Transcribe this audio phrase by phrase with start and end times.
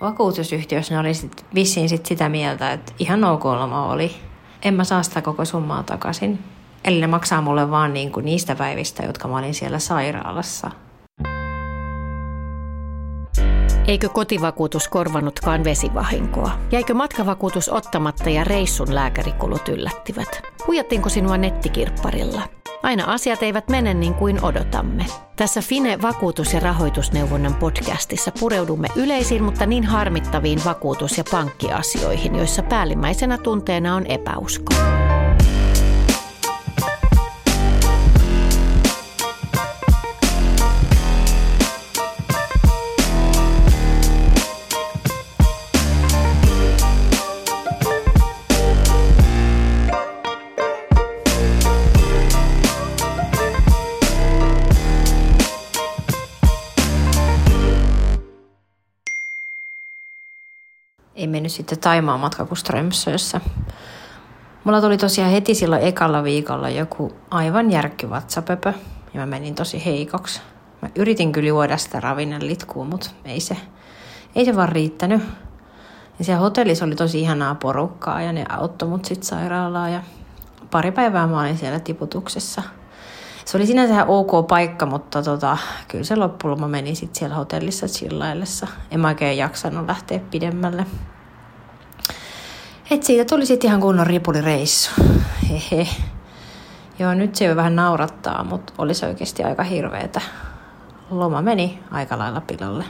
[0.00, 4.12] vakuutusyhtiössä ne oli sit vissiin sit sitä mieltä, että ihan ok loma oli.
[4.62, 6.38] En mä saa sitä koko summaa takaisin.
[6.84, 10.70] Eli ne maksaa mulle vaan niin kuin niistä päivistä, jotka mä olin siellä sairaalassa.
[13.86, 16.50] Eikö kotivakuutus korvannutkaan vesivahinkoa?
[16.72, 20.42] Jäikö matkavakuutus ottamatta ja reissun lääkärikulut yllättivät?
[20.66, 22.59] Huijattiinko sinua nettikirpparilla?
[22.82, 25.06] Aina asiat eivät mene niin kuin odotamme.
[25.36, 32.62] Tässä Fine vakuutus- ja rahoitusneuvonnan podcastissa pureudumme yleisiin, mutta niin harmittaviin vakuutus- ja pankkiasioihin, joissa
[32.62, 34.72] päällimmäisenä tunteena on epäusko.
[61.20, 63.40] Ei mennyt sitten Taimaan matka kuin Strömsössä.
[64.64, 68.72] Mulla tuli tosiaan heti silloin ekalla viikolla joku aivan järkky vatsapöpö
[69.14, 70.40] ja mä menin tosi heikoksi.
[70.82, 73.56] Mä yritin kyllä juoda sitä ravinnelitkua, mutta ei se,
[74.34, 75.22] ei se vaan riittänyt.
[76.18, 80.02] Ja siellä hotellissa oli tosi ihanaa porukkaa ja ne auttoi mut sitten sairaalaan ja
[80.70, 82.62] pari päivää mä olin siellä tiputuksessa.
[83.44, 85.56] Se oli sinänsä ihan ok paikka, mutta tota,
[85.88, 88.66] kyllä se loppuloma meni sitten siellä hotellissa chillaillessa.
[88.90, 90.86] En mä oikein jaksanut lähteä pidemmälle.
[92.90, 94.90] Et siitä tuli sitten ihan kunnon ripulireissu.
[95.50, 95.88] Hehe.
[96.98, 100.20] Joo, nyt se jo vähän naurattaa, mutta olisi oikeasti aika hirveetä.
[101.10, 102.84] Loma meni aika lailla pilalle.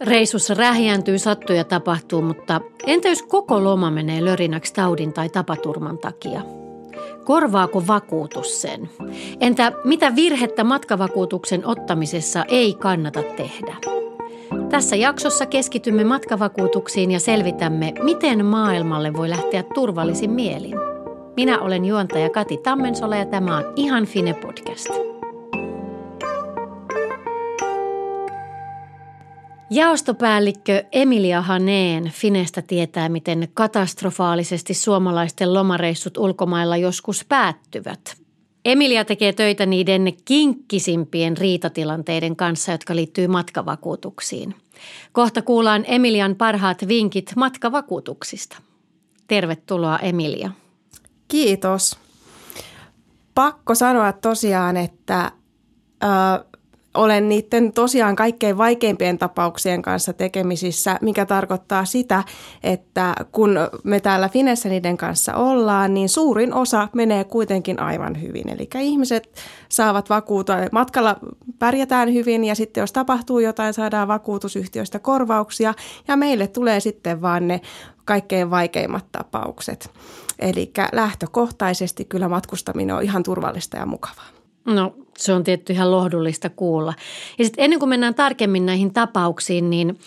[0.00, 5.98] Reissussa rähjääntyy, sattuu ja tapahtuu, mutta entä jos koko loma menee lörinäksi taudin tai tapaturman
[5.98, 6.40] takia?
[7.24, 8.90] Korvaako vakuutus sen?
[9.40, 13.76] Entä mitä virhettä matkavakuutuksen ottamisessa ei kannata tehdä?
[14.70, 20.74] Tässä jaksossa keskitymme matkavakuutuksiin ja selvitämme, miten maailmalle voi lähteä turvallisin mielin.
[21.36, 25.17] Minä olen juontaja Kati Tammensola ja tämä on Ihan Fine podcast.
[29.70, 38.16] Jaostopäällikkö Emilia Haneen Finestä tietää, miten katastrofaalisesti suomalaisten lomareissut ulkomailla joskus päättyvät.
[38.64, 44.54] Emilia tekee töitä niiden kinkkisimpien riitatilanteiden kanssa, jotka liittyy matkavakuutuksiin.
[45.12, 48.56] Kohta kuullaan Emilian parhaat vinkit matkavakuutuksista.
[49.26, 50.50] Tervetuloa Emilia.
[51.28, 51.98] Kiitos.
[53.34, 55.32] Pakko sanoa tosiaan, että
[56.98, 62.24] olen niiden tosiaan kaikkein vaikeimpien tapauksien kanssa tekemisissä, mikä tarkoittaa sitä,
[62.62, 68.48] että kun me täällä Finessä niiden kanssa ollaan, niin suurin osa menee kuitenkin aivan hyvin.
[68.48, 69.30] Eli ihmiset
[69.68, 71.16] saavat vakuutua, matkalla
[71.58, 75.74] pärjätään hyvin ja sitten jos tapahtuu jotain, saadaan vakuutusyhtiöistä korvauksia
[76.08, 77.60] ja meille tulee sitten vaan ne
[78.04, 79.90] kaikkein vaikeimmat tapaukset.
[80.38, 84.26] Eli lähtökohtaisesti kyllä matkustaminen on ihan turvallista ja mukavaa.
[84.66, 86.94] No se on tietty ihan lohdullista kuulla.
[87.38, 89.98] Ja sitten ennen kuin mennään tarkemmin näihin tapauksiin, niin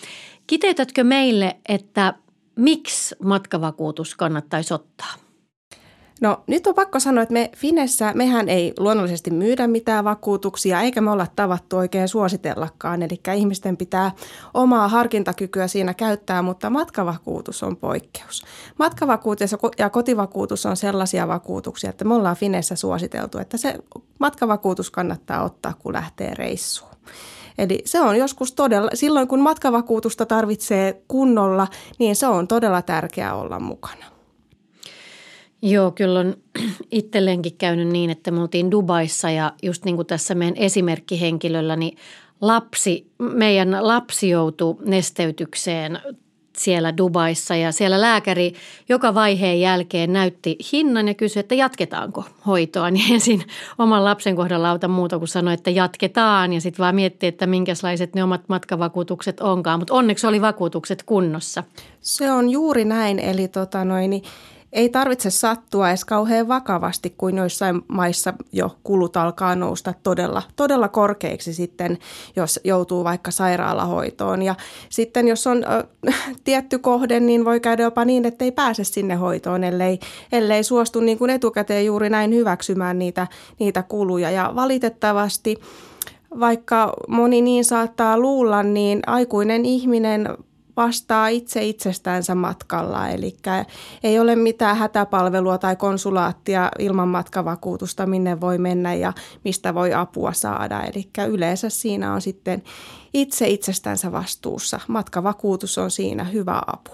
[0.46, 2.14] kiteytätkö meille, että
[2.56, 5.14] miksi matkavakuutus kannattaisi ottaa?
[6.22, 11.00] No nyt on pakko sanoa, että me Finessä, mehän ei luonnollisesti myydä mitään vakuutuksia, eikä
[11.00, 13.02] me olla tavattu oikein suositellakaan.
[13.02, 14.10] Eli ihmisten pitää
[14.54, 18.44] omaa harkintakykyä siinä käyttää, mutta matkavakuutus on poikkeus.
[18.78, 23.78] Matkavakuutus ja kotivakuutus on sellaisia vakuutuksia, että me ollaan Finessä suositeltu, että se
[24.18, 26.92] matkavakuutus kannattaa ottaa, kun lähtee reissuun.
[27.58, 31.66] Eli se on joskus todella, silloin kun matkavakuutusta tarvitsee kunnolla,
[31.98, 34.21] niin se on todella tärkeää olla mukana.
[35.62, 36.36] Joo, kyllä on
[36.90, 41.98] itselleenkin käynyt niin, että me oltiin Dubaissa ja just niin kuin tässä meidän esimerkkihenkilöllä, niin
[42.40, 45.98] lapsi, meidän lapsi joutui nesteytykseen
[46.56, 48.54] siellä Dubaissa ja siellä lääkäri
[48.88, 52.90] joka vaiheen jälkeen näytti hinnan ja kysyi, että jatketaanko hoitoa.
[52.92, 53.42] Niin ensin
[53.78, 58.14] oman lapsen kohdalla auta muuta kuin sanoi, että jatketaan ja sitten vaan miettii, että minkälaiset
[58.14, 59.78] ne omat matkavakuutukset onkaan.
[59.78, 61.64] Mutta onneksi oli vakuutukset kunnossa.
[62.00, 64.22] Se on juuri näin, eli tota noin, niin
[64.72, 70.88] ei tarvitse sattua edes kauhean vakavasti, kuin joissain maissa jo kulut alkaa nousta todella, todella
[70.88, 71.98] korkeiksi sitten,
[72.36, 74.42] jos joutuu vaikka sairaalahoitoon.
[74.42, 74.54] Ja
[74.88, 75.86] sitten jos on ö,
[76.44, 79.98] tietty kohde, niin voi käydä jopa niin, että ei pääse sinne hoitoon, ellei,
[80.32, 83.26] ellei suostu niin kuin etukäteen juuri näin hyväksymään niitä,
[83.58, 84.30] niitä kuluja.
[84.30, 85.56] Ja valitettavasti
[86.40, 90.28] vaikka moni niin saattaa luulla, niin aikuinen ihminen
[90.76, 93.08] vastaa itse itsestänsä matkalla.
[93.08, 93.36] Eli
[94.02, 99.12] ei ole mitään hätäpalvelua tai konsulaattia ilman matkavakuutusta, minne voi mennä ja
[99.44, 100.82] mistä voi apua saada.
[100.82, 102.62] Eli yleensä siinä on sitten
[103.14, 104.80] itse itsestänsä vastuussa.
[104.88, 106.90] Matkavakuutus on siinä hyvä apu.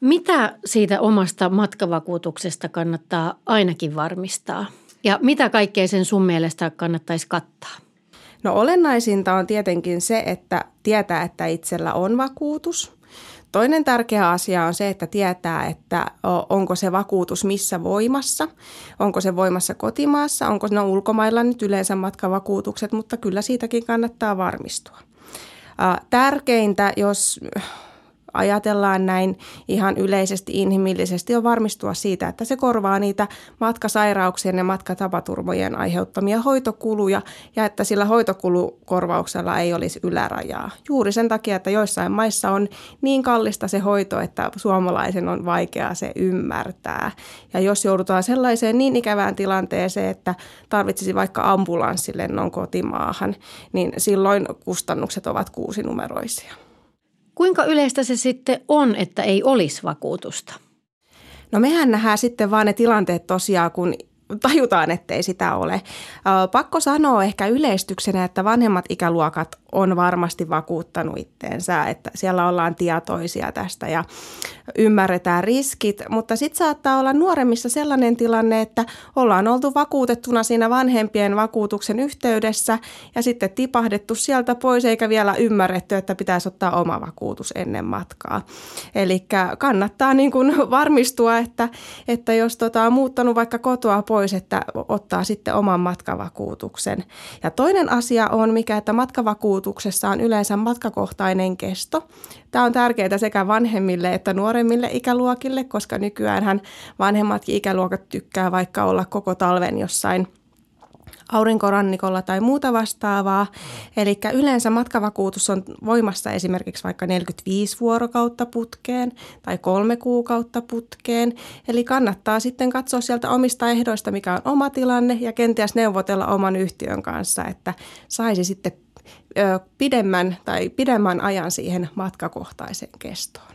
[0.00, 4.66] Mitä siitä omasta matkavakuutuksesta kannattaa ainakin varmistaa?
[5.04, 7.89] Ja mitä kaikkea sen sun mielestä kannattaisi kattaa?
[8.42, 13.00] No olennaisinta on tietenkin se, että tietää, että itsellä on vakuutus.
[13.52, 16.06] Toinen tärkeä asia on se, että tietää, että
[16.48, 18.48] onko se vakuutus missä voimassa.
[18.98, 24.98] Onko se voimassa kotimaassa, onko ne ulkomailla nyt yleensä matkavakuutukset, mutta kyllä siitäkin kannattaa varmistua.
[26.10, 27.40] Tärkeintä, jos
[28.32, 29.38] ajatellaan näin
[29.68, 33.28] ihan yleisesti inhimillisesti, on varmistua siitä, että se korvaa niitä
[33.60, 37.22] matkasairauksien ja matkatapaturmojen aiheuttamia hoitokuluja
[37.56, 40.70] ja että sillä hoitokulukorvauksella ei olisi ylärajaa.
[40.88, 42.68] Juuri sen takia, että joissain maissa on
[43.00, 47.10] niin kallista se hoito, että suomalaisen on vaikea se ymmärtää.
[47.52, 50.34] Ja jos joudutaan sellaiseen niin ikävään tilanteeseen, että
[50.68, 53.36] tarvitsisi vaikka ambulanssilennon kotimaahan,
[53.72, 56.69] niin silloin kustannukset ovat kuusinumeroisia.
[57.40, 60.54] Kuinka yleistä se sitten on, että ei olisi vakuutusta?
[61.52, 63.94] No mehän nähdään sitten vaan ne tilanteet tosiaan, kun
[64.42, 65.82] tajutaan, ettei sitä ole.
[66.52, 73.52] Pakko sanoa ehkä yleistyksenä, että vanhemmat ikäluokat on varmasti vakuuttanut itteensä, että siellä ollaan tietoisia
[73.52, 74.04] tästä ja
[74.78, 78.84] ymmärretään riskit, mutta sitten saattaa olla nuoremmissa sellainen tilanne, että
[79.16, 82.78] ollaan oltu vakuutettuna siinä vanhempien vakuutuksen yhteydessä
[83.14, 88.42] ja sitten tipahdettu sieltä pois eikä vielä ymmärretty, että pitäisi ottaa oma vakuutus ennen matkaa.
[88.94, 89.26] Eli
[89.58, 91.68] kannattaa niin kuin varmistua, että,
[92.08, 97.04] että jos tota on muuttanut vaikka kotoa pois, että ottaa sitten oman matkavakuutuksen.
[97.42, 98.92] Ja toinen asia on, mikä että
[99.60, 102.08] matkavakuutuksessa on yleensä matkakohtainen kesto.
[102.50, 106.60] Tämä on tärkeää sekä vanhemmille että nuoremmille ikäluokille, koska nykyään
[106.98, 110.26] vanhemmatkin ikäluokat tykkää vaikka olla koko talven jossain–
[111.32, 113.46] aurinkorannikolla tai muuta vastaavaa.
[113.96, 119.12] Eli yleensä matkavakuutus on voimassa esimerkiksi vaikka 45 vuorokautta putkeen
[119.42, 121.34] tai kolme kuukautta putkeen.
[121.68, 126.56] Eli kannattaa sitten katsoa sieltä omista ehdoista, mikä on oma tilanne ja kenties neuvotella oman
[126.56, 127.74] yhtiön kanssa, että
[128.08, 128.72] saisi sitten
[129.78, 133.46] pidemmän tai pidemmän ajan siihen matkakohtaiseen kestoon.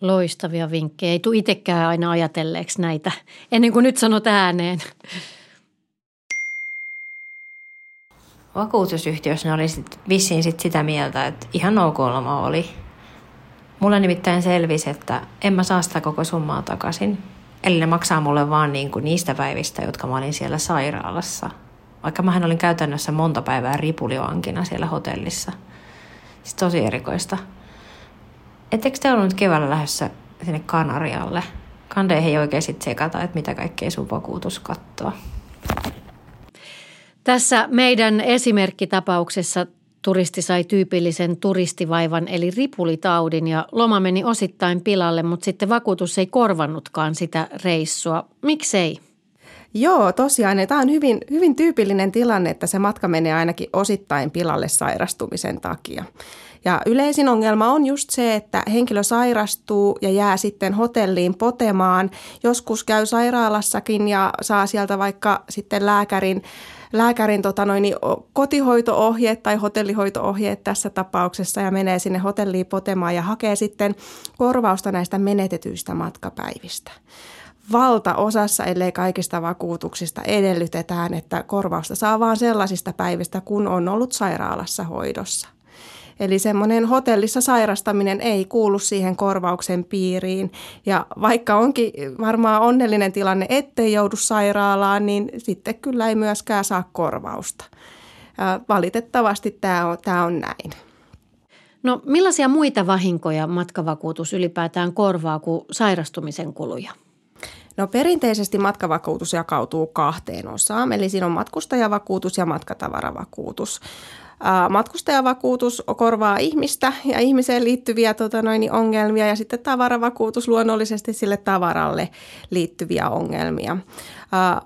[0.00, 1.12] Loistavia vinkkejä.
[1.12, 3.12] Ei tule itsekään aina ajatelleeksi näitä
[3.52, 4.78] ennen kuin nyt sanot ääneen.
[8.54, 12.70] vakuutusyhtiössä ne oli sit vissiin sit sitä mieltä, että ihan ok loma oli.
[13.80, 17.18] Mulle nimittäin selvisi, että en mä saa sitä koko summaa takaisin.
[17.62, 21.50] Eli ne maksaa mulle vaan niin kuin niistä päivistä, jotka mä olin siellä sairaalassa.
[22.02, 25.52] Vaikka mähän olin käytännössä monta päivää ripulivankina siellä hotellissa.
[26.42, 27.38] Siis tosi erikoista.
[28.72, 30.10] Ettekö te ollut nyt keväällä lähdössä
[30.44, 31.42] sinne Kanarialle?
[31.88, 35.12] Kande ei oikein sitten sekata, että mitä kaikkea sun vakuutus kattoo.
[37.24, 39.66] Tässä meidän esimerkkitapauksessa
[40.02, 46.26] turisti sai tyypillisen turistivaivan eli ripulitaudin ja loma meni osittain pilalle, mutta sitten vakuutus ei
[46.26, 48.26] korvannutkaan sitä reissua.
[48.42, 49.09] Miksei?
[49.74, 50.56] Joo, tosiaan.
[50.68, 56.04] Tämä on hyvin, hyvin tyypillinen tilanne, että se matka menee ainakin osittain pilalle sairastumisen takia.
[56.64, 62.10] Ja yleisin ongelma on just se, että henkilö sairastuu ja jää sitten hotelliin potemaan.
[62.42, 66.42] Joskus käy sairaalassakin ja saa sieltä vaikka sitten lääkärin
[66.92, 67.94] lääkärin tota noin, niin
[68.32, 73.94] kotihoitoohjeet tai hotellihoitoohjeet tässä tapauksessa ja menee sinne hotelliin potemaan ja hakee sitten
[74.38, 76.90] korvausta näistä menetetyistä matkapäivistä
[77.72, 84.84] valtaosassa, ellei kaikista vakuutuksista edellytetään, että korvausta saa vain sellaisista päivistä, kun on ollut sairaalassa
[84.84, 85.48] hoidossa.
[86.20, 90.52] Eli semmoinen hotellissa sairastaminen ei kuulu siihen korvauksen piiriin.
[90.86, 96.88] Ja vaikka onkin varmaan onnellinen tilanne, ettei joudu sairaalaan, niin sitten kyllä ei myöskään saa
[96.92, 97.64] korvausta.
[98.68, 100.70] Valitettavasti tämä on, tämä on näin.
[101.82, 106.92] No millaisia muita vahinkoja matkavakuutus ylipäätään korvaa kuin sairastumisen kuluja?
[107.80, 113.80] No perinteisesti matkavakuutus jakautuu kahteen osaan, eli siinä on matkustajavakuutus ja matkatavaravakuutus.
[114.70, 122.08] Matkustajavakuutus korvaa ihmistä ja ihmiseen liittyviä tota noin, ongelmia ja sitten tavaravakuutus luonnollisesti sille tavaralle
[122.50, 123.76] liittyviä ongelmia.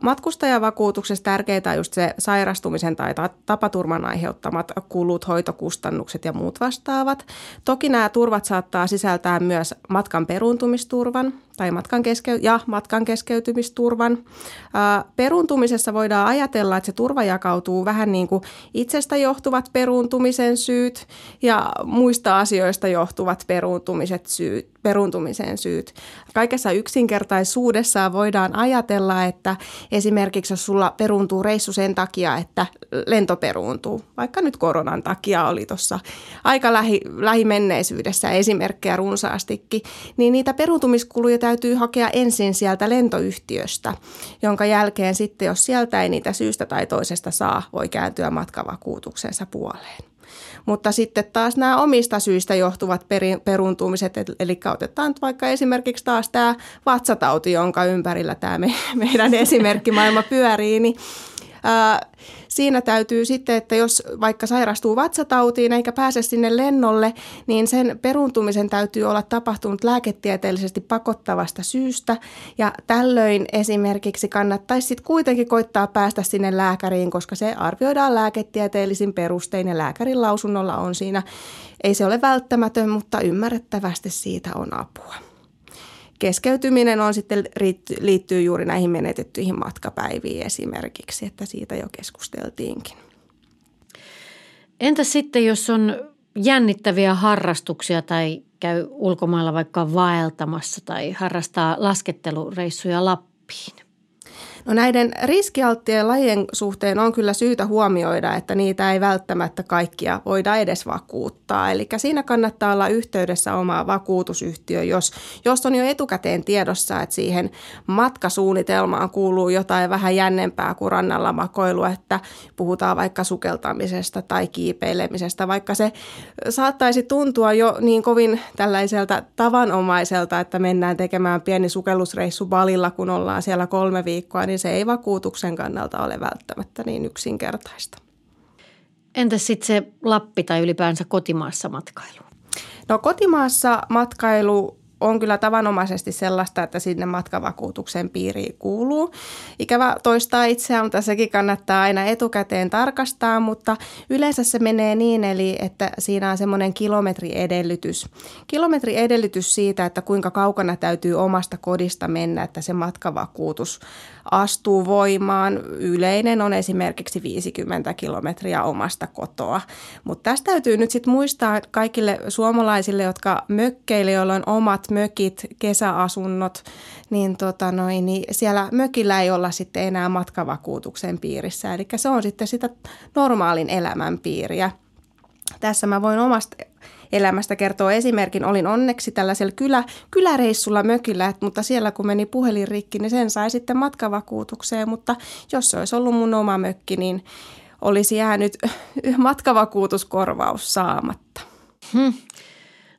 [0.00, 3.14] Matkustajavakuutuksessa tärkeää on just se sairastumisen tai
[3.46, 7.26] tapaturman aiheuttamat kulut, hoitokustannukset ja muut vastaavat.
[7.64, 14.18] Toki nämä turvat saattaa sisältää myös matkan peruuntumisturvan tai matkan keskeut- ja matkan keskeytymisturvan.
[15.16, 18.42] Peruuntumisessa voidaan ajatella, että se turva jakautuu vähän niin kuin
[18.74, 21.06] itsestä johtuvat peruuntumisen syyt
[21.42, 25.94] ja muista asioista johtuvat peruuntumiset syyt, peruuntumisen syyt.
[26.34, 29.56] Kaikessa yksinkertaisuudessaan voidaan ajatella, että
[29.92, 32.66] esimerkiksi jos sulla peruuntuu reissu sen takia, että
[33.06, 35.98] lento peruuntuu, vaikka nyt koronan takia oli tuossa
[36.44, 39.82] aika lähi, lähimenneisyydessä esimerkkejä runsaastikin,
[40.16, 43.94] niin niitä peruuntumiskuluja täytyy hakea ensin sieltä lentoyhtiöstä,
[44.42, 50.13] jonka jälkeen sitten, jos sieltä ei niitä syystä tai toisesta saa, voi kääntyä matkavakuutuksensa puoleen.
[50.66, 53.06] Mutta sitten taas nämä omista syistä johtuvat
[53.44, 56.54] peruuntumiset, eli otetaan vaikka esimerkiksi taas tämä
[56.86, 60.96] vatsatauti, jonka ympärillä tämä me, meidän esimerkkimaailma pyörii, niin
[62.54, 67.14] siinä täytyy sitten, että jos vaikka sairastuu vatsatautiin eikä pääse sinne lennolle,
[67.46, 72.16] niin sen peruuntumisen täytyy olla tapahtunut lääketieteellisesti pakottavasta syystä.
[72.58, 79.68] Ja tällöin esimerkiksi kannattaisi sitten kuitenkin koittaa päästä sinne lääkäriin, koska se arvioidaan lääketieteellisin perustein
[79.68, 81.22] ja lääkärin lausunnolla on siinä.
[81.84, 85.33] Ei se ole välttämätön, mutta ymmärrettävästi siitä on apua
[86.18, 87.44] keskeytyminen on sitten
[88.00, 92.96] liittyy juuri näihin menetettyihin matkapäiviin esimerkiksi, että siitä jo keskusteltiinkin.
[94.80, 95.96] Entä sitten, jos on
[96.36, 103.83] jännittäviä harrastuksia tai käy ulkomailla vaikka vaeltamassa tai harrastaa laskettelureissuja Lappiin?
[104.66, 110.56] No näiden riskialttien lajien suhteen on kyllä syytä huomioida, että niitä ei välttämättä kaikkia voida
[110.56, 111.70] edes vakuuttaa.
[111.70, 115.12] Eli siinä kannattaa olla yhteydessä oma vakuutusyhtiö, jos,
[115.44, 117.50] jos on jo etukäteen tiedossa, että siihen
[117.86, 122.20] matkasuunnitelmaan kuuluu jotain vähän jännempää kuin rannalla makoilu, että
[122.56, 125.92] puhutaan vaikka sukeltamisesta tai kiipeilemisestä, vaikka se
[126.48, 133.42] saattaisi tuntua jo niin kovin tällaiselta tavanomaiselta, että mennään tekemään pieni sukellusreissu balilla, kun ollaan
[133.42, 137.98] siellä kolme viikkoa, niin niin se ei vakuutuksen kannalta ole välttämättä niin yksinkertaista.
[139.14, 142.24] Entäs sitten se Lappi tai ylipäänsä kotimaassa matkailu?
[142.88, 149.10] No kotimaassa matkailu on kyllä tavanomaisesti sellaista, että sinne matkavakuutuksen piiriin kuuluu.
[149.58, 153.76] Ikävä toistaa itseään, mutta sekin kannattaa aina etukäteen tarkastaa, mutta
[154.10, 158.08] yleensä se menee niin, eli että siinä on semmoinen kilometriedellytys.
[158.46, 163.80] Kilometriedellytys siitä, että kuinka kaukana täytyy omasta kodista mennä, että se matkavakuutus
[164.30, 165.56] astuu voimaan.
[165.78, 169.60] Yleinen on esimerkiksi 50 kilometriä omasta kotoa.
[170.04, 176.64] Mutta tästä täytyy nyt sitten muistaa kaikille suomalaisille, jotka mökkeille, joilla on omat mökit, kesäasunnot,
[177.10, 181.74] niin, tota noin, niin siellä mökillä ei olla sitten enää matkavakuutuksen piirissä.
[181.74, 182.70] Eli se on sitten sitä
[183.14, 184.70] normaalin elämän piiriä.
[185.60, 186.56] Tässä mä voin omasta
[187.16, 188.44] elämästä kertoo esimerkin.
[188.44, 193.50] Olin onneksi tällaisella kylä, kyläreissulla mökillä, mutta siellä kun meni puhelin rikki, niin sen sai
[193.50, 194.88] sitten matkavakuutukseen.
[194.88, 195.16] Mutta
[195.52, 197.24] jos se olisi ollut mun oma mökki, niin
[197.82, 198.56] olisi jäänyt
[199.16, 201.40] matkavakuutuskorvaus saamatta.
[201.92, 202.12] Hmm.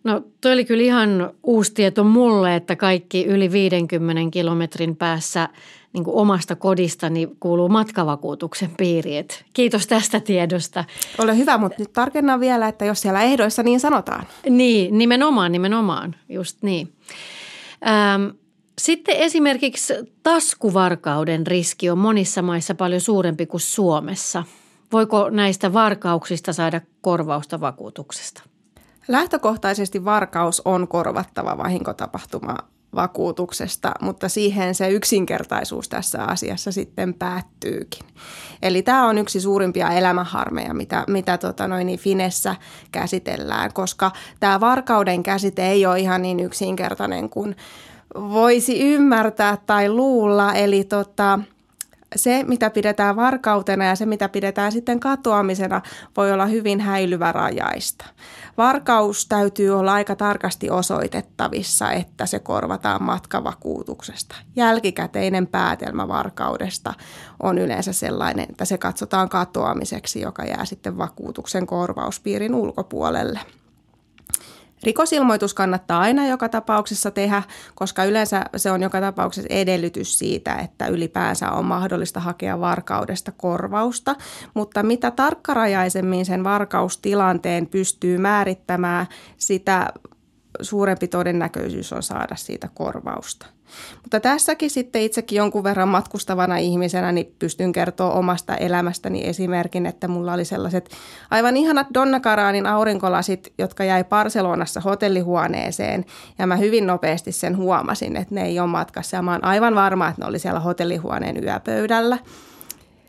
[0.03, 5.50] No toi oli kyllä ihan uusi tieto mulle, että kaikki yli 50 kilometrin päässä
[5.95, 9.27] niin kuin omasta kodistani kuuluu matkavakuutuksen piiriin.
[9.53, 10.85] Kiitos tästä tiedosta.
[11.17, 14.27] Ole hyvä, mutta nyt tarkennan vielä, että jos siellä ehdoissa niin sanotaan.
[14.49, 16.93] Niin, nimenomaan, nimenomaan, just niin.
[17.87, 18.23] Ähm,
[18.77, 24.43] sitten esimerkiksi taskuvarkauden riski on monissa maissa paljon suurempi kuin Suomessa.
[24.91, 28.43] Voiko näistä varkauksista saada korvausta vakuutuksesta?
[29.07, 32.57] Lähtökohtaisesti varkaus on korvattava vahinkotapahtuma
[32.95, 38.05] vakuutuksesta, mutta siihen se yksinkertaisuus tässä asiassa sitten päättyykin.
[38.61, 42.55] Eli tämä on yksi suurimpia elämänharmeja, mitä, mitä tota noin, niin Finessä
[42.91, 47.55] käsitellään, koska tämä varkauden käsite ei ole ihan niin yksinkertainen kuin
[48.15, 50.53] voisi ymmärtää tai luulla.
[50.53, 51.39] Eli tota,
[52.15, 55.81] se, mitä pidetään varkautena ja se, mitä pidetään sitten katoamisena,
[56.17, 58.05] voi olla hyvin häilyvä rajaista.
[58.57, 64.36] Varkaus täytyy olla aika tarkasti osoitettavissa, että se korvataan matkavakuutuksesta.
[64.55, 66.93] Jälkikäteinen päätelmä varkaudesta
[67.43, 73.39] on yleensä sellainen, että se katsotaan katoamiseksi, joka jää sitten vakuutuksen korvauspiirin ulkopuolelle.
[74.85, 77.43] Rikosilmoitus kannattaa aina joka tapauksessa tehdä,
[77.75, 84.15] koska yleensä se on joka tapauksessa edellytys siitä, että ylipäänsä on mahdollista hakea varkaudesta korvausta.
[84.53, 89.87] Mutta mitä tarkkarajaisemmin sen varkaustilanteen pystyy määrittämään, sitä
[90.61, 93.54] suurempi todennäköisyys on saada siitä korvausta.
[94.01, 100.07] Mutta tässäkin sitten itsekin jonkun verran matkustavana ihmisenä niin pystyn kertoa omasta elämästäni esimerkin, että
[100.07, 100.89] mulla oli sellaiset
[101.31, 106.05] aivan ihanat Donna Karanin aurinkolasit, jotka jäi Barcelonassa hotellihuoneeseen
[106.39, 109.75] ja mä hyvin nopeasti sen huomasin, että ne ei ole matkassa ja mä oon aivan
[109.75, 112.17] varma, että ne oli siellä hotellihuoneen yöpöydällä.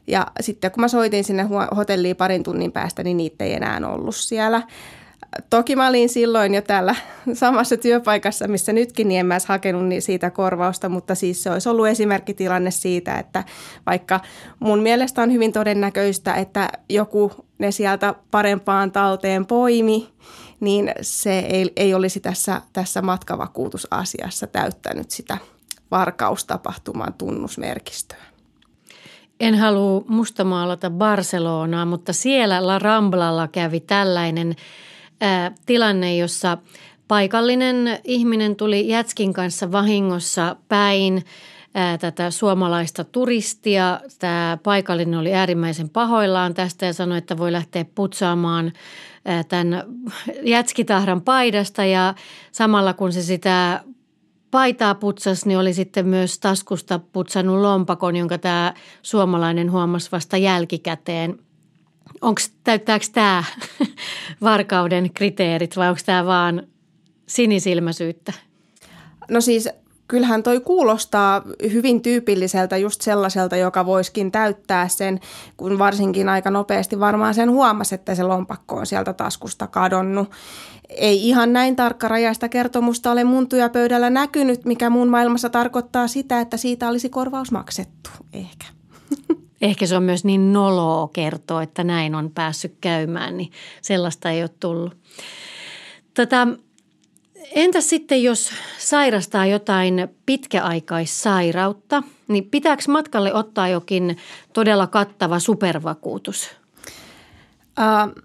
[0.06, 1.46] Ja sitten kun mä soitin sinne
[1.76, 4.62] hotelliin parin tunnin päästä, niin niitä ei enää ollut siellä.
[5.50, 6.94] Toki mä olin silloin jo täällä
[7.34, 11.68] samassa työpaikassa, missä nytkin, niin en mä hakenut niin siitä korvausta, mutta siis se olisi
[11.68, 13.44] ollut esimerkkitilanne siitä, että
[13.86, 14.20] vaikka
[14.60, 20.08] mun mielestä on hyvin todennäköistä, että joku ne sieltä parempaan talteen poimi,
[20.60, 25.38] niin se ei, ei olisi tässä, tässä matkavakuutusasiassa täyttänyt sitä
[25.90, 28.22] varkaustapahtuman tunnusmerkistöä.
[29.40, 34.56] En halua mustamaalata Barcelonaa, mutta siellä La Ramblalla kävi tällainen
[35.66, 36.58] tilanne, jossa
[37.08, 41.24] paikallinen ihminen tuli Jätskin kanssa vahingossa päin
[42.00, 44.00] tätä suomalaista turistia.
[44.18, 48.72] Tämä paikallinen oli äärimmäisen pahoillaan tästä ja sanoi, että voi lähteä putsaamaan
[49.48, 49.84] tämän
[50.42, 52.14] jätskitahran paidasta ja
[52.52, 53.84] samalla kun se sitä
[54.50, 61.38] paitaa putsas, niin oli sitten myös taskusta putsannut lompakon, jonka tämä suomalainen huomasi vasta jälkikäteen.
[62.20, 63.44] Onko, täyttääkö tämä
[64.40, 66.62] varkauden kriteerit vai onko tämä vaan
[67.26, 68.32] sinisilmäisyyttä?
[69.30, 69.68] No siis
[70.08, 75.20] kyllähän toi kuulostaa hyvin tyypilliseltä just sellaiselta, joka voiskin täyttää sen,
[75.56, 80.30] kun varsinkin aika nopeasti varmaan sen huomasi, että se lompakko on sieltä taskusta kadonnut.
[80.88, 86.56] Ei ihan näin tarkkarajaista kertomusta ole mun työpöydällä näkynyt, mikä mun maailmassa tarkoittaa sitä, että
[86.56, 88.66] siitä olisi korvaus maksettu, ehkä.
[89.60, 93.50] Ehkä se on myös niin noloa kertoa, että näin on päässyt käymään, niin
[93.82, 94.96] sellaista ei ole tullut.
[96.14, 96.48] Tota,
[97.56, 104.16] Entäs sitten, jos sairastaa jotain pitkäaikaissairautta, niin pitääkö matkalle ottaa jokin
[104.52, 106.50] todella kattava supervakuutus?
[107.78, 108.22] Uh,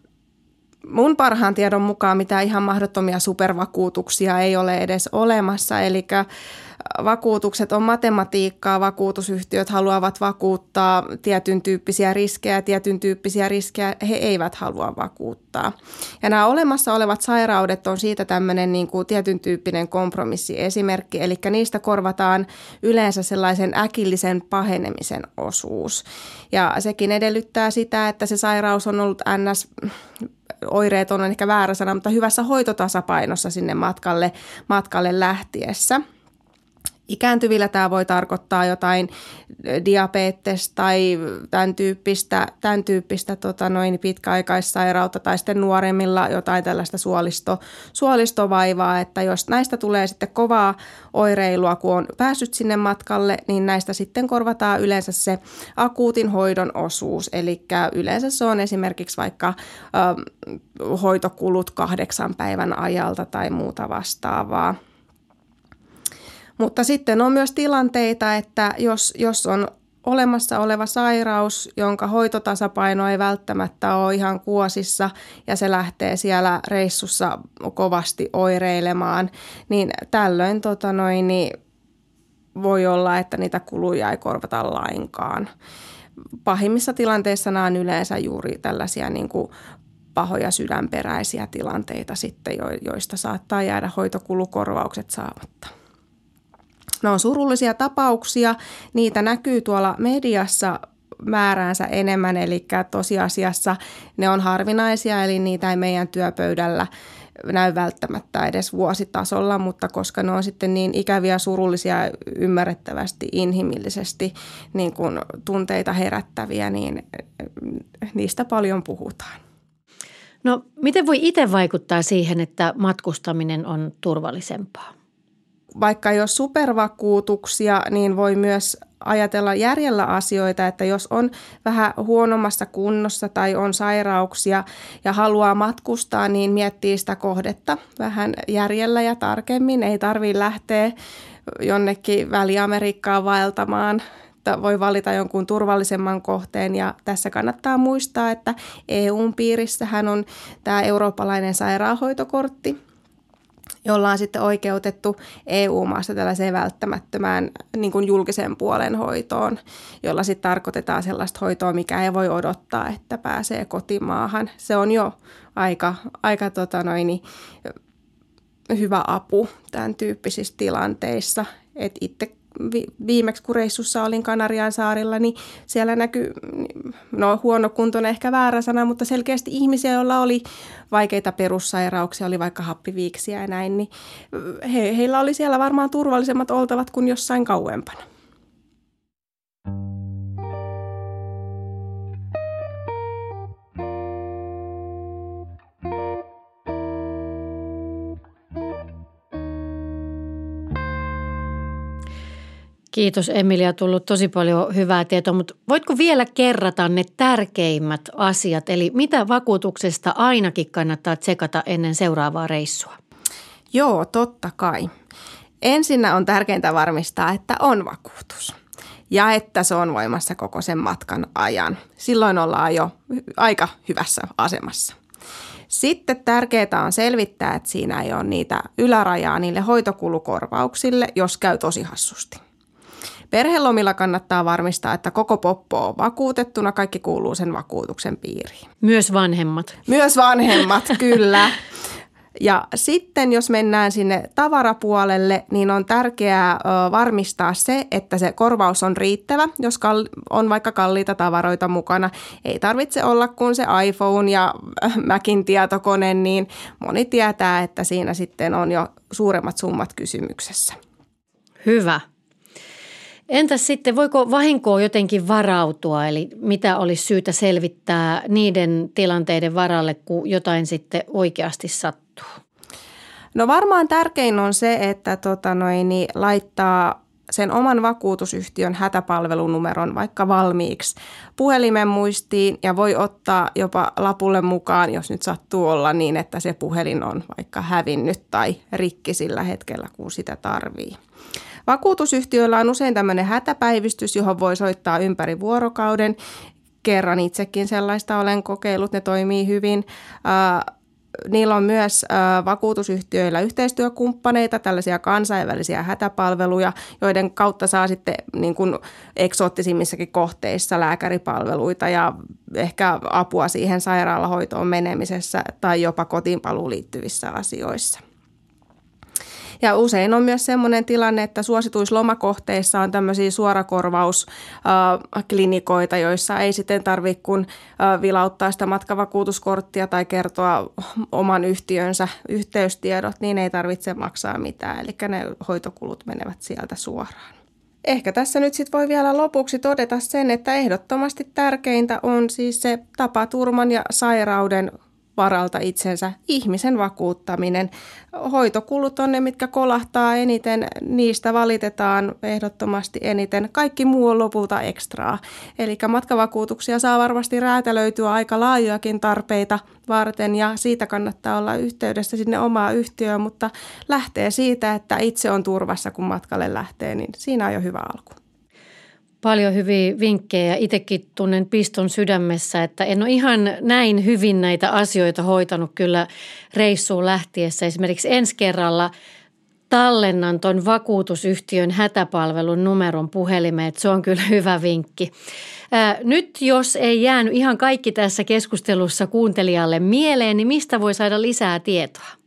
[0.87, 5.81] mun parhaan tiedon mukaan mitään ihan mahdottomia supervakuutuksia ei ole edes olemassa.
[5.81, 6.07] Eli
[7.03, 14.93] vakuutukset on matematiikkaa, vakuutusyhtiöt haluavat vakuuttaa tietyn tyyppisiä riskejä, tietyn tyyppisiä riskejä he eivät halua
[14.97, 15.71] vakuuttaa.
[16.21, 21.79] Ja nämä olemassa olevat sairaudet on siitä tämmöinen niin kuin tietyn tyyppinen kompromissiesimerkki, eli niistä
[21.79, 22.47] korvataan
[22.83, 26.03] yleensä sellaisen äkillisen pahenemisen osuus.
[26.51, 29.67] Ja sekin edellyttää sitä, että se sairaus on ollut ns
[30.71, 34.31] oireet on ehkä väärä sana, mutta hyvässä hoitotasapainossa sinne matkalle,
[34.67, 36.01] matkalle lähtiessä–
[37.11, 39.09] Ikääntyvillä tämä voi tarkoittaa jotain
[39.85, 41.19] diabetes tai
[41.51, 47.59] tämän tyyppistä, tämän tyyppistä tota noin pitkäaikaissairautta tai sitten nuoremmilla jotain tällaista suolisto,
[47.93, 50.77] suolistovaivaa, että jos näistä tulee sitten kovaa
[51.13, 55.39] oireilua, kun on päässyt sinne matkalle, niin näistä sitten korvataan yleensä se
[55.75, 63.49] akuutin hoidon osuus, eli yleensä se on esimerkiksi vaikka ö, hoitokulut kahdeksan päivän ajalta tai
[63.49, 64.90] muuta vastaavaa.
[66.57, 69.67] Mutta sitten on myös tilanteita, että jos, jos on
[70.05, 75.09] olemassa oleva sairaus, jonka hoitotasapaino ei välttämättä ole ihan kuosissa
[75.47, 77.39] ja se lähtee siellä reissussa
[77.73, 79.29] kovasti oireilemaan,
[79.69, 81.59] niin tällöin tota noin, niin
[82.63, 85.49] voi olla, että niitä kuluja ei korvata lainkaan.
[86.43, 89.51] Pahimmissa tilanteissa nämä on yleensä juuri tällaisia niin kuin
[90.13, 95.80] pahoja sydänperäisiä tilanteita sitten, joista saattaa jäädä hoitokulukorvaukset saamatta.
[97.03, 98.55] Ne on surullisia tapauksia,
[98.93, 100.79] niitä näkyy tuolla mediassa
[101.25, 103.75] määräänsä enemmän, eli tosiasiassa
[104.17, 106.87] ne on harvinaisia, eli niitä ei meidän työpöydällä
[107.45, 111.95] näy välttämättä edes vuositasolla, mutta koska ne on sitten niin ikäviä, surullisia,
[112.35, 114.33] ymmärrettävästi, inhimillisesti
[114.73, 117.07] niin kuin tunteita herättäviä, niin
[118.13, 119.41] niistä paljon puhutaan.
[120.43, 125.00] No miten voi itse vaikuttaa siihen, että matkustaminen on turvallisempaa?
[125.79, 131.31] Vaikka ei ole supervakuutuksia, niin voi myös ajatella järjellä asioita, että jos on
[131.65, 134.63] vähän huonommassa kunnossa tai on sairauksia
[135.03, 139.83] ja haluaa matkustaa, niin miettii sitä kohdetta vähän järjellä ja tarkemmin.
[139.83, 140.91] Ei tarvitse lähteä
[141.59, 144.01] jonnekin Väli-Amerikkaan vaeltamaan
[144.61, 148.55] voi valita jonkun turvallisemman kohteen ja tässä kannattaa muistaa, että
[148.89, 150.25] EUn piirissähän on
[150.63, 152.90] tämä eurooppalainen sairaanhoitokortti,
[153.85, 155.15] jolla on sitten oikeutettu
[155.47, 159.59] EU-maasta tällaiseen välttämättömään niin kuin julkisen puolen hoitoon,
[160.03, 164.49] jolla sitten tarkoitetaan sellaista hoitoa, mikä ei voi odottaa, että pääsee kotimaahan.
[164.57, 165.13] Se on jo
[165.55, 167.21] aika, aika tota noin,
[168.77, 171.45] hyvä apu tämän tyyppisissä tilanteissa.
[171.75, 172.35] Et itse
[173.07, 175.35] viimeksi kun reissussa olin Kanarian saarilla, niin
[175.65, 176.33] siellä näkyy,
[177.11, 180.43] no huonokuntoinen ehkä väärä sana, mutta selkeästi ihmisiä, joilla oli
[180.91, 183.89] vaikeita perussairauksia, oli vaikka happiviiksiä ja näin, niin
[184.73, 188.01] he, heillä oli siellä varmaan turvallisemmat oltavat kuin jossain kauempana.
[202.91, 208.91] Kiitos Emilia, tullut tosi paljon hyvää tietoa, mutta voitko vielä kerrata ne tärkeimmät asiat, eli
[208.93, 212.93] mitä vakuutuksesta ainakin kannattaa tsekata ennen seuraavaa reissua?
[213.73, 214.89] Joo, totta kai.
[215.61, 218.55] Ensinnä on tärkeintä varmistaa, että on vakuutus
[219.09, 221.77] ja että se on voimassa koko sen matkan ajan.
[221.97, 222.91] Silloin ollaan jo
[223.37, 224.95] aika hyvässä asemassa.
[225.67, 231.83] Sitten tärkeää on selvittää, että siinä ei ole niitä ylärajaa niille hoitokulukorvauksille, jos käy tosi
[231.83, 232.50] hassusti.
[233.31, 238.69] Perhelomilla kannattaa varmistaa, että koko poppo on vakuutettuna, kaikki kuuluu sen vakuutuksen piiriin.
[238.81, 239.77] Myös vanhemmat.
[239.87, 241.51] Myös vanhemmat, kyllä.
[242.41, 246.59] Ja sitten jos mennään sinne tavarapuolelle, niin on tärkeää
[246.91, 249.79] varmistaa se, että se korvaus on riittävä, jos
[250.29, 252.09] on vaikka kalliita tavaroita mukana.
[252.45, 254.53] Ei tarvitse olla kuin se iPhone ja
[255.07, 256.47] Macin tietokone, niin
[256.79, 260.73] moni tietää, että siinä sitten on jo suuremmat summat kysymyksessä.
[261.65, 261.99] Hyvä.
[263.31, 270.29] Entäs sitten, voiko vahinkoa jotenkin varautua, eli mitä olisi syytä selvittää niiden tilanteiden varalle, kun
[270.29, 272.25] jotain sitten oikeasti sattuu?
[273.33, 280.27] No varmaan tärkein on se, että tota noin, niin laittaa sen oman vakuutusyhtiön hätäpalvelunumeron vaikka
[280.27, 280.95] valmiiksi
[281.35, 286.53] puhelimen muistiin ja voi ottaa jopa lapulle mukaan, jos nyt sattuu olla niin, että se
[286.53, 290.97] puhelin on vaikka hävinnyt tai rikki sillä hetkellä, kun sitä tarvii.
[291.67, 296.15] Vakuutusyhtiöillä on usein tämmöinen hätäpäivystys, johon voi soittaa ympäri vuorokauden.
[296.83, 299.85] Kerran itsekin sellaista olen kokeillut, ne toimii hyvin.
[301.29, 302.05] Niillä on myös
[302.45, 308.79] vakuutusyhtiöillä yhteistyökumppaneita, tällaisia kansainvälisiä hätäpalveluja, joiden kautta saa sitten niin kuin
[309.15, 312.13] eksoottisimmissakin kohteissa lääkäripalveluita ja
[312.55, 318.10] ehkä apua siihen sairaalahoitoon menemisessä tai jopa kotiinpaluun liittyvissä asioissa.
[319.61, 326.83] Ja usein on myös sellainen tilanne, että suosituissa lomakohteissa on tämmöisiä suorakorvausklinikoita, joissa ei sitten
[326.83, 327.45] tarvitse kun
[328.01, 330.71] vilauttaa sitä matkavakuutuskorttia tai kertoa
[331.11, 334.79] oman yhtiönsä yhteystiedot, niin ei tarvitse maksaa mitään.
[334.79, 337.33] Eli ne hoitokulut menevät sieltä suoraan.
[337.85, 342.79] Ehkä tässä nyt sitten voi vielä lopuksi todeta sen, että ehdottomasti tärkeintä on siis se
[342.97, 344.71] tapaturman ja sairauden
[345.17, 347.69] varalta itsensä ihmisen vakuuttaminen.
[348.31, 353.49] Hoitokulut on ne, mitkä kolahtaa eniten, niistä valitetaan ehdottomasti eniten.
[353.51, 355.17] Kaikki muu on lopulta ekstraa.
[355.59, 362.39] Eli matkavakuutuksia saa varmasti räätälöityä aika laajojakin tarpeita varten ja siitä kannattaa olla yhteydessä sinne
[362.39, 363.49] omaa yhtiöön, mutta
[363.89, 368.20] lähtee siitä, että itse on turvassa, kun matkalle lähtee, niin siinä on jo hyvä alku.
[369.21, 370.55] Paljon hyviä vinkkejä.
[370.55, 376.07] Itsekin tunnen piston sydämessä, että en ole ihan näin hyvin näitä asioita hoitanut kyllä
[376.53, 377.65] reissuun lähtiessä.
[377.65, 378.91] Esimerkiksi ensi kerralla
[379.69, 383.73] tallennan tuon vakuutusyhtiön hätäpalvelun numeron puhelimeen.
[383.77, 385.11] Se on kyllä hyvä vinkki.
[386.03, 391.59] Nyt jos ei jäänyt ihan kaikki tässä keskustelussa kuuntelijalle mieleen, niin mistä voi saada lisää
[391.59, 392.20] tietoa?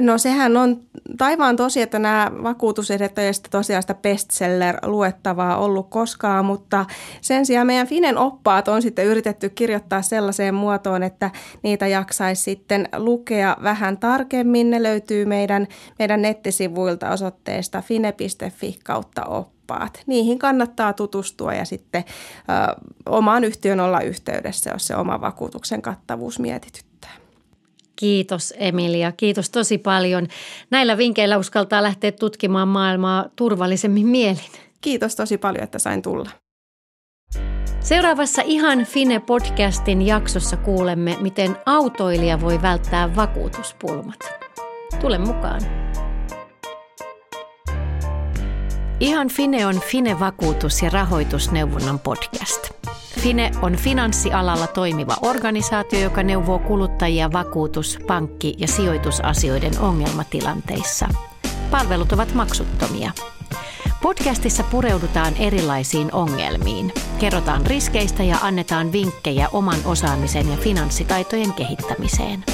[0.00, 0.80] No sehän on
[1.18, 3.12] taivaan tosi, että nämä vakuutusehdot
[3.50, 6.86] tosiaan sitä bestseller-luettavaa ollut koskaan, mutta
[7.20, 11.30] sen sijaan meidän Finen oppaat on sitten yritetty kirjoittaa sellaiseen muotoon, että
[11.62, 14.70] niitä jaksaisi sitten lukea vähän tarkemmin.
[14.70, 15.66] Ne löytyy meidän,
[15.98, 20.02] meidän nettisivuilta osoitteesta fine.fi kautta oppaat.
[20.06, 26.38] Niihin kannattaa tutustua ja sitten ö, omaan yhtiön olla yhteydessä, jos se oma vakuutuksen kattavuus
[26.38, 26.89] mietityttää.
[28.00, 30.26] Kiitos Emilia, kiitos tosi paljon.
[30.70, 34.50] Näillä vinkkeillä uskaltaa lähteä tutkimaan maailmaa turvallisemmin mielin.
[34.80, 36.30] Kiitos tosi paljon, että sain tulla.
[37.80, 44.18] Seuraavassa Ihan Fine-podcastin jaksossa kuulemme, miten autoilija voi välttää vakuutuspulmat.
[45.00, 45.60] Tule mukaan.
[49.00, 52.70] Ihan Fine on Fine-vakuutus- ja rahoitusneuvonnan podcast.
[53.20, 61.08] Fine on finanssialalla toimiva organisaatio, joka neuvoo kuluttajia vakuutus-, pankki- ja sijoitusasioiden ongelmatilanteissa.
[61.70, 63.10] Palvelut ovat maksuttomia.
[64.02, 66.92] Podcastissa pureudutaan erilaisiin ongelmiin.
[67.18, 72.44] Kerrotaan riskeistä ja annetaan vinkkejä oman osaamisen ja finanssitaitojen kehittämiseen.